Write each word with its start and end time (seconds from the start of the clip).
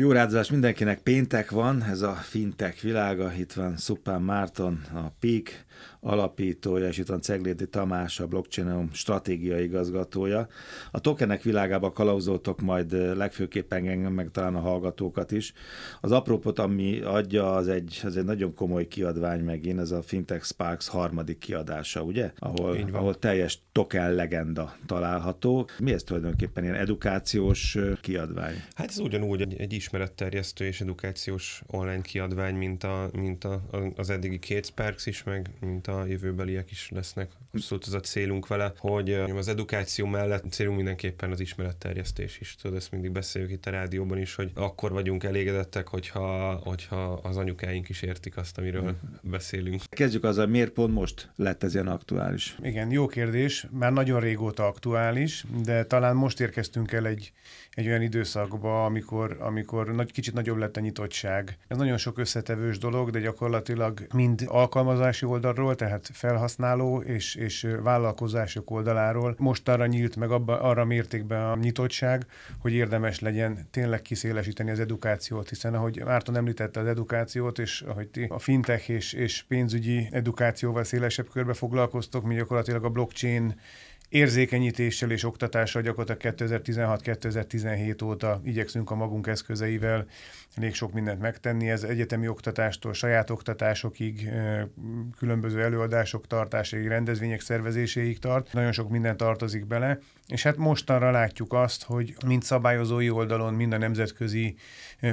Jó 0.00 0.12
rádzás 0.12 0.50
mindenkinek, 0.50 1.00
péntek 1.00 1.50
van, 1.50 1.82
ez 1.82 2.02
a 2.02 2.12
fintech 2.12 2.82
világa, 2.82 3.32
itt 3.38 3.52
van 3.52 3.76
Szupán 3.76 4.22
Márton, 4.22 4.80
a 4.94 5.12
PIK 5.20 5.66
alapítója, 6.00 6.86
és 6.86 6.98
itt 6.98 7.06
van 7.06 7.20
Ceglédi 7.20 7.68
Tamás, 7.68 8.20
a 8.20 8.26
blockchain 8.26 8.88
stratégiai 8.92 9.62
igazgatója. 9.62 10.48
A 10.90 11.00
tokenek 11.00 11.42
világába 11.42 11.92
kalauzoltok 11.92 12.60
majd 12.60 13.16
legfőképpen 13.16 13.86
engem, 13.86 14.12
meg 14.12 14.30
talán 14.30 14.54
a 14.54 14.60
hallgatókat 14.60 15.32
is. 15.32 15.52
Az 16.00 16.12
aprópot, 16.12 16.58
ami 16.58 17.00
adja, 17.00 17.54
az 17.54 17.68
egy, 17.68 18.00
az 18.04 18.16
egy 18.16 18.24
nagyon 18.24 18.54
komoly 18.54 18.88
kiadvány 18.88 19.40
megint, 19.40 19.78
ez 19.78 19.90
a 19.90 20.02
Fintech 20.02 20.44
Sparks 20.44 20.88
harmadik 20.88 21.38
kiadása, 21.38 22.02
ugye? 22.02 22.32
Ahol, 22.38 22.78
ahol 22.92 23.18
teljes 23.18 23.62
token 23.72 24.14
legenda 24.14 24.76
található. 24.86 25.68
Mi 25.78 25.92
ez 25.92 26.02
tulajdonképpen 26.02 26.62
ilyen 26.64 26.76
edukációs 26.76 27.78
kiadvány? 28.00 28.62
Hát 28.74 28.88
ez 28.88 28.98
ugyanúgy 28.98 29.40
egy, 29.40 29.54
egy 29.60 29.72
ismeretterjesztő 29.88 30.64
és 30.64 30.80
edukációs 30.80 31.62
online 31.66 32.00
kiadvány, 32.00 32.54
mint, 32.54 32.84
a, 32.84 33.10
mint 33.12 33.44
a, 33.44 33.62
az 33.96 34.10
eddigi 34.10 34.38
két 34.38 34.66
Sparks 34.66 35.06
is, 35.06 35.22
meg 35.22 35.50
mint 35.60 35.86
a 35.86 36.04
jövőbeliek 36.06 36.70
is 36.70 36.88
lesznek. 36.90 37.30
Abszolút 37.54 37.84
az 37.84 37.94
a 37.94 38.00
célunk 38.00 38.46
vele, 38.46 38.72
hogy 38.78 39.12
az 39.12 39.48
edukáció 39.48 40.06
mellett 40.06 40.44
célunk 40.50 40.76
mindenképpen 40.76 41.30
az 41.30 41.40
ismeretterjesztés 41.40 42.38
is. 42.40 42.56
Tudod, 42.62 42.76
ezt 42.76 42.90
mindig 42.90 43.10
beszéljük 43.10 43.50
itt 43.50 43.66
a 43.66 43.70
rádióban 43.70 44.18
is, 44.18 44.34
hogy 44.34 44.50
akkor 44.54 44.92
vagyunk 44.92 45.24
elégedettek, 45.24 45.88
hogyha, 45.88 46.52
hogyha 46.64 47.12
az 47.12 47.36
anyukáink 47.36 47.88
is 47.88 48.02
értik 48.02 48.36
azt, 48.36 48.58
amiről 48.58 48.82
mm. 48.82 49.30
beszélünk. 49.30 49.82
Kezdjük 49.88 50.24
azzal, 50.24 50.46
miért 50.46 50.70
pont 50.70 50.94
most 50.94 51.30
lett 51.36 51.62
ez 51.62 51.74
ilyen 51.74 51.88
aktuális? 51.88 52.56
Igen, 52.62 52.90
jó 52.90 53.06
kérdés. 53.06 53.66
Már 53.70 53.92
nagyon 53.92 54.20
régóta 54.20 54.66
aktuális, 54.66 55.44
de 55.64 55.84
talán 55.84 56.16
most 56.16 56.40
érkeztünk 56.40 56.92
el 56.92 57.06
egy 57.06 57.32
egy 57.78 57.86
olyan 57.86 58.02
időszakba, 58.02 58.84
amikor, 58.84 59.36
amikor 59.40 59.77
nagy, 59.86 60.12
kicsit 60.12 60.34
nagyobb 60.34 60.56
lett 60.56 60.76
a 60.76 60.80
nyitottság. 60.80 61.56
Ez 61.68 61.76
nagyon 61.76 61.96
sok 61.96 62.18
összetevős 62.18 62.78
dolog, 62.78 63.10
de 63.10 63.20
gyakorlatilag 63.20 64.06
mind 64.14 64.44
alkalmazási 64.46 65.26
oldalról, 65.26 65.74
tehát 65.74 66.10
felhasználó 66.12 67.00
és, 67.00 67.34
és 67.34 67.66
vállalkozások 67.82 68.70
oldaláról 68.70 69.34
most 69.38 69.68
arra 69.68 69.86
nyílt 69.86 70.16
meg 70.16 70.30
abba, 70.30 70.60
arra 70.60 70.84
mértékben 70.84 71.42
a 71.42 71.56
nyitottság, 71.56 72.26
hogy 72.58 72.72
érdemes 72.72 73.20
legyen 73.20 73.66
tényleg 73.70 74.02
kiszélesíteni 74.02 74.70
az 74.70 74.80
edukációt, 74.80 75.48
hiszen 75.48 75.74
ahogy 75.74 76.02
Márton 76.04 76.36
említette 76.36 76.80
az 76.80 76.86
edukációt, 76.86 77.58
és 77.58 77.80
ahogy 77.80 78.08
ti 78.08 78.26
a 78.28 78.38
fintech 78.38 78.90
és, 78.90 79.12
és 79.12 79.42
pénzügyi 79.42 80.08
edukációval 80.10 80.84
szélesebb 80.84 81.28
körbe 81.30 81.52
foglalkoztok, 81.52 82.24
mi 82.24 82.34
gyakorlatilag 82.34 82.84
a 82.84 82.88
blockchain 82.88 83.54
érzékenyítéssel 84.08 85.10
és 85.10 85.24
oktatással 85.24 85.82
gyakorlatilag 85.82 86.34
2016-2017 86.38 88.04
óta 88.04 88.40
igyekszünk 88.44 88.90
a 88.90 88.94
magunk 88.94 89.26
eszközeivel 89.26 90.06
elég 90.54 90.74
sok 90.74 90.92
mindent 90.92 91.20
megtenni. 91.20 91.70
Ez 91.70 91.82
egyetemi 91.82 92.28
oktatástól 92.28 92.92
saját 92.92 93.30
oktatásokig, 93.30 94.30
különböző 95.18 95.62
előadások 95.62 96.26
tartásáig, 96.26 96.86
rendezvények 96.86 97.40
szervezéséig 97.40 98.18
tart. 98.18 98.52
Nagyon 98.52 98.72
sok 98.72 98.90
minden 98.90 99.16
tartozik 99.16 99.66
bele, 99.66 99.98
és 100.26 100.42
hát 100.42 100.56
mostanra 100.56 101.10
látjuk 101.10 101.52
azt, 101.52 101.82
hogy 101.84 102.14
mind 102.26 102.42
szabályozói 102.42 103.10
oldalon, 103.10 103.54
mind 103.54 103.72
a 103.72 103.78
nemzetközi 103.78 104.56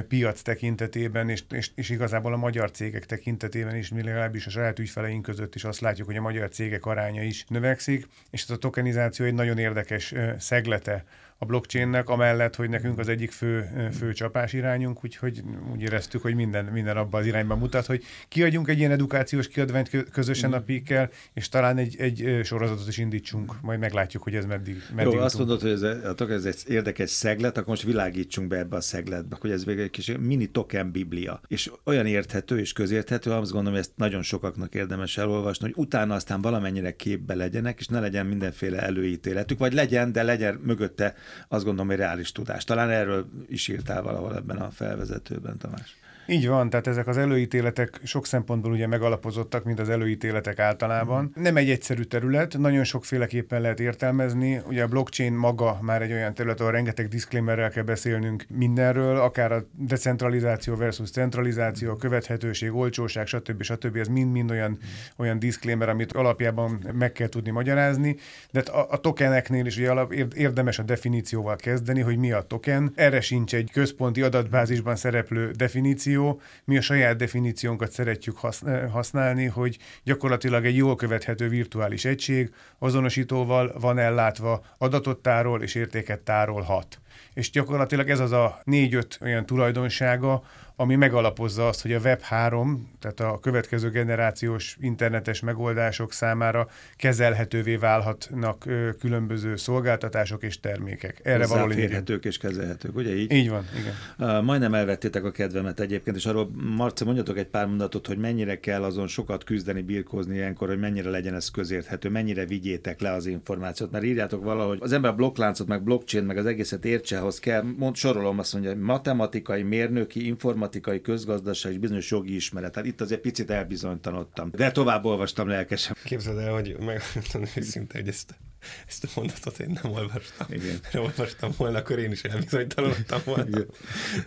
piac 0.08 0.42
tekintetében, 0.42 1.28
és, 1.28 1.44
és, 1.50 1.70
és 1.74 1.88
igazából 1.88 2.32
a 2.32 2.36
magyar 2.36 2.70
cégek 2.70 3.06
tekintetében 3.06 3.76
is, 3.76 3.88
mi 3.88 4.02
legalábbis 4.02 4.46
a 4.46 4.50
saját 4.50 4.78
ügyfeleink 4.78 5.22
között 5.22 5.54
is 5.54 5.64
azt 5.64 5.80
látjuk, 5.80 6.06
hogy 6.06 6.16
a 6.16 6.20
magyar 6.20 6.48
cégek 6.48 6.86
aránya 6.86 7.22
is 7.22 7.44
növekszik, 7.48 8.06
és 8.30 8.42
ez 8.42 8.50
a 8.50 8.56
tokenizáció 8.56 9.26
egy 9.26 9.34
nagyon 9.34 9.58
érdekes 9.58 10.14
szeglete 10.38 11.04
a 11.38 11.44
blockchainnek, 11.44 12.08
amellett, 12.08 12.56
hogy 12.56 12.68
nekünk 12.68 12.98
az 12.98 13.08
egyik 13.08 13.30
fő, 13.30 13.68
fő 13.98 14.12
csapás 14.12 14.52
irányunk, 14.52 15.04
úgyhogy 15.04 15.42
úgy 15.72 15.82
éreztük, 15.82 16.22
hogy 16.22 16.34
minden, 16.34 16.64
minden 16.64 16.96
abban 16.96 17.20
az 17.20 17.26
irányban 17.26 17.58
mutat, 17.58 17.86
hogy 17.86 18.04
kiadjunk 18.28 18.68
egy 18.68 18.78
ilyen 18.78 18.90
edukációs 18.90 19.48
kiadványt 19.48 20.10
közösen 20.12 20.52
a 20.52 20.60
pikkel, 20.60 21.10
és 21.32 21.48
talán 21.48 21.78
egy, 21.78 21.96
egy 21.98 22.40
sorozatot 22.44 22.88
is 22.88 22.98
indítsunk, 22.98 23.60
majd 23.60 23.78
meglátjuk, 23.78 24.22
hogy 24.22 24.34
ez 24.34 24.44
meddig, 24.44 24.82
meddig 24.94 25.12
Jó, 25.12 25.20
azt 25.20 25.38
mondod, 25.38 25.60
hogy 25.60 25.70
ez, 25.70 25.82
ez 26.18 26.44
egy 26.44 26.62
érdekes 26.66 27.10
szeglet, 27.10 27.56
akkor 27.56 27.68
most 27.68 27.82
világítsunk 27.82 28.48
be 28.48 28.58
ebbe 28.58 28.76
a 28.76 28.80
szegletbe, 28.80 29.36
hogy 29.40 29.50
ez 29.50 29.64
végül 29.64 29.82
egy 29.82 29.90
kis 29.90 30.12
mini 30.20 30.46
token 30.46 30.90
biblia, 30.90 31.40
és 31.46 31.70
olyan 31.84 32.06
érthető 32.06 32.58
és 32.58 32.72
közérthető, 32.72 33.30
azt 33.30 33.52
gondolom, 33.52 33.78
hogy 33.78 33.80
ezt 33.88 33.96
nagyon 33.96 34.22
sokaknak 34.22 34.74
érdemes 34.74 35.18
elolvasni, 35.18 35.64
hogy 35.64 35.84
utána 35.84 36.14
aztán 36.14 36.40
valamennyire 36.40 36.96
képbe 36.96 37.34
legyenek, 37.34 37.78
és 37.78 37.86
ne 37.86 38.00
legyen 38.00 38.26
mindenféle 38.26 38.82
előítéletük, 38.82 39.58
vagy 39.58 39.72
legyen, 39.72 40.12
de 40.12 40.22
legyen 40.22 40.60
mögötte 40.62 41.14
azt 41.48 41.64
gondolom, 41.64 41.88
hogy 41.88 41.98
reális 41.98 42.32
tudás. 42.32 42.64
Talán 42.64 42.90
erről 42.90 43.26
is 43.48 43.68
írtál 43.68 44.02
valahol 44.02 44.36
ebben 44.36 44.56
a 44.56 44.70
felvezetőben, 44.70 45.58
Tamás. 45.58 45.96
Így 46.28 46.48
van, 46.48 46.70
tehát 46.70 46.86
ezek 46.86 47.06
az 47.06 47.16
előítéletek 47.16 48.00
sok 48.04 48.26
szempontból 48.26 48.72
ugye 48.72 48.86
megalapozottak, 48.86 49.64
mint 49.64 49.80
az 49.80 49.88
előítéletek 49.88 50.58
általában. 50.58 51.32
Mm. 51.38 51.42
Nem 51.42 51.56
egy 51.56 51.70
egyszerű 51.70 52.02
terület, 52.02 52.58
nagyon 52.58 52.84
sokféleképpen 52.84 53.60
lehet 53.60 53.80
értelmezni. 53.80 54.60
Ugye 54.68 54.82
a 54.82 54.86
blockchain 54.86 55.32
maga 55.32 55.78
már 55.80 56.02
egy 56.02 56.12
olyan 56.12 56.34
terület, 56.34 56.60
ahol 56.60 56.72
rengeteg 56.72 57.08
disclaimerrel 57.08 57.70
kell 57.70 57.82
beszélnünk 57.82 58.44
mindenről, 58.48 59.16
akár 59.16 59.52
a 59.52 59.66
decentralizáció 59.72 60.76
versus 60.76 61.10
centralizáció, 61.10 61.90
a 61.90 61.96
követhetőség, 61.96 62.74
olcsóság, 62.74 63.26
stb. 63.26 63.62
stb. 63.62 63.96
Ez 63.96 64.08
mind-mind 64.08 64.50
olyan, 64.50 64.70
mm. 64.70 64.74
olyan 65.16 65.38
disclaimer, 65.38 65.88
amit 65.88 66.12
alapjában 66.12 66.86
meg 66.92 67.12
kell 67.12 67.28
tudni 67.28 67.50
magyarázni. 67.50 68.16
De 68.50 68.60
a, 68.60 68.86
a 68.90 68.96
tokeneknél 68.96 69.66
is 69.66 69.76
ugye 69.76 69.90
alap, 69.90 70.12
érdemes 70.34 70.78
a 70.78 70.82
definícióval 71.16 71.56
kezdeni, 71.56 72.00
hogy 72.00 72.16
mi 72.16 72.32
a 72.32 72.42
token. 72.42 72.92
Erre 72.94 73.20
sincs 73.20 73.54
egy 73.54 73.70
központi 73.72 74.22
adatbázisban 74.22 74.96
szereplő 74.96 75.50
definíció, 75.50 76.40
mi 76.64 76.76
a 76.76 76.80
saját 76.80 77.16
definíciónkat 77.16 77.90
szeretjük 77.90 78.38
eh, 78.42 78.90
használni, 78.90 79.44
hogy 79.44 79.78
gyakorlatilag 80.04 80.64
egy 80.64 80.76
jól 80.76 80.96
követhető 80.96 81.48
virtuális 81.48 82.04
egység 82.04 82.54
azonosítóval 82.78 83.74
van 83.80 83.98
ellátva, 83.98 84.64
adatot 84.78 85.22
tárol 85.22 85.62
és 85.62 85.74
értéket 85.74 86.20
tárolhat. 86.20 87.00
És 87.34 87.50
gyakorlatilag 87.50 88.10
ez 88.10 88.20
az 88.20 88.32
a 88.32 88.60
négy-öt 88.64 89.18
olyan 89.22 89.46
tulajdonsága, 89.46 90.42
ami 90.78 90.94
megalapozza 90.94 91.68
azt, 91.68 91.82
hogy 91.82 91.92
a 91.92 92.00
Web3, 92.00 92.76
tehát 92.98 93.20
a 93.20 93.38
következő 93.40 93.90
generációs 93.90 94.76
internetes 94.80 95.40
megoldások 95.40 96.12
számára 96.12 96.68
kezelhetővé 96.96 97.76
válhatnak 97.76 98.64
különböző 98.98 99.56
szolgáltatások 99.56 100.42
és 100.42 100.60
termékek. 100.60 101.20
Erre 101.22 101.46
való 101.46 101.72
érhetők 101.72 102.24
és 102.24 102.38
kezelhetők, 102.38 102.96
ugye 102.96 103.16
így? 103.16 103.32
Így 103.32 103.50
van, 103.50 103.64
igen. 103.78 104.44
Majdnem 104.44 104.74
elvettétek 104.74 105.24
a 105.24 105.30
kedvemet 105.30 105.80
egyébként, 105.80 106.16
és 106.16 106.26
arról 106.26 106.50
Marci, 106.76 107.04
mondjatok 107.04 107.38
egy 107.38 107.46
pár 107.46 107.66
mondatot, 107.66 108.06
hogy 108.06 108.18
mennyire 108.18 108.60
kell 108.60 108.82
azon 108.82 109.06
sokat 109.06 109.44
küzdeni, 109.44 109.82
birkózni 109.82 110.34
ilyenkor, 110.34 110.68
hogy 110.68 110.78
mennyire 110.78 111.10
legyen 111.10 111.34
ez 111.34 111.50
közérthető, 111.50 112.08
mennyire 112.08 112.46
vigyétek 112.46 113.00
le 113.00 113.12
az 113.12 113.26
információt, 113.26 113.90
mert 113.90 114.04
írjátok 114.04 114.44
valahogy, 114.44 114.78
az 114.80 114.92
ember 114.92 115.14
blokkláncot, 115.14 115.66
meg 115.66 115.82
blockchain, 115.82 116.24
meg 116.24 116.36
az 116.36 116.46
egészet 116.46 116.84
értse, 116.84 117.05
ahhoz 117.14 117.38
kell, 117.38 117.62
mond, 117.62 117.96
sorolom 117.96 118.38
azt 118.38 118.52
mondja, 118.52 118.70
hogy 118.70 118.80
matematikai, 118.80 119.62
mérnöki, 119.62 120.26
informatikai 120.26 121.00
közgazdaság 121.00 121.72
és 121.72 121.78
bizonyos 121.78 122.10
jogi 122.10 122.34
ismeret. 122.34 122.74
Hát 122.74 122.86
itt 122.86 123.00
azért 123.00 123.20
picit 123.20 123.50
elbizonytalanodtam. 123.50 124.50
De 124.50 124.70
tovább 124.70 125.04
olvastam 125.04 125.48
lelkesen. 125.48 125.96
Képzeld 126.04 126.38
el, 126.38 126.52
hogy 126.52 126.76
meg 126.78 127.02
őszinte, 127.56 127.98
hogy 127.98 128.08
ezt 128.08 128.34
ezt 128.88 129.04
a 129.04 129.08
mondatot 129.14 129.58
én 129.58 129.78
nem 129.82 129.92
olvastam. 129.92 130.46
Igen. 130.50 130.78
Nem 130.92 131.02
olvastam 131.02 131.50
volna, 131.56 131.78
akkor 131.78 131.98
én 131.98 132.10
is 132.10 132.22
elbizonytalanodtam 132.22 133.20
volna. 133.24 133.58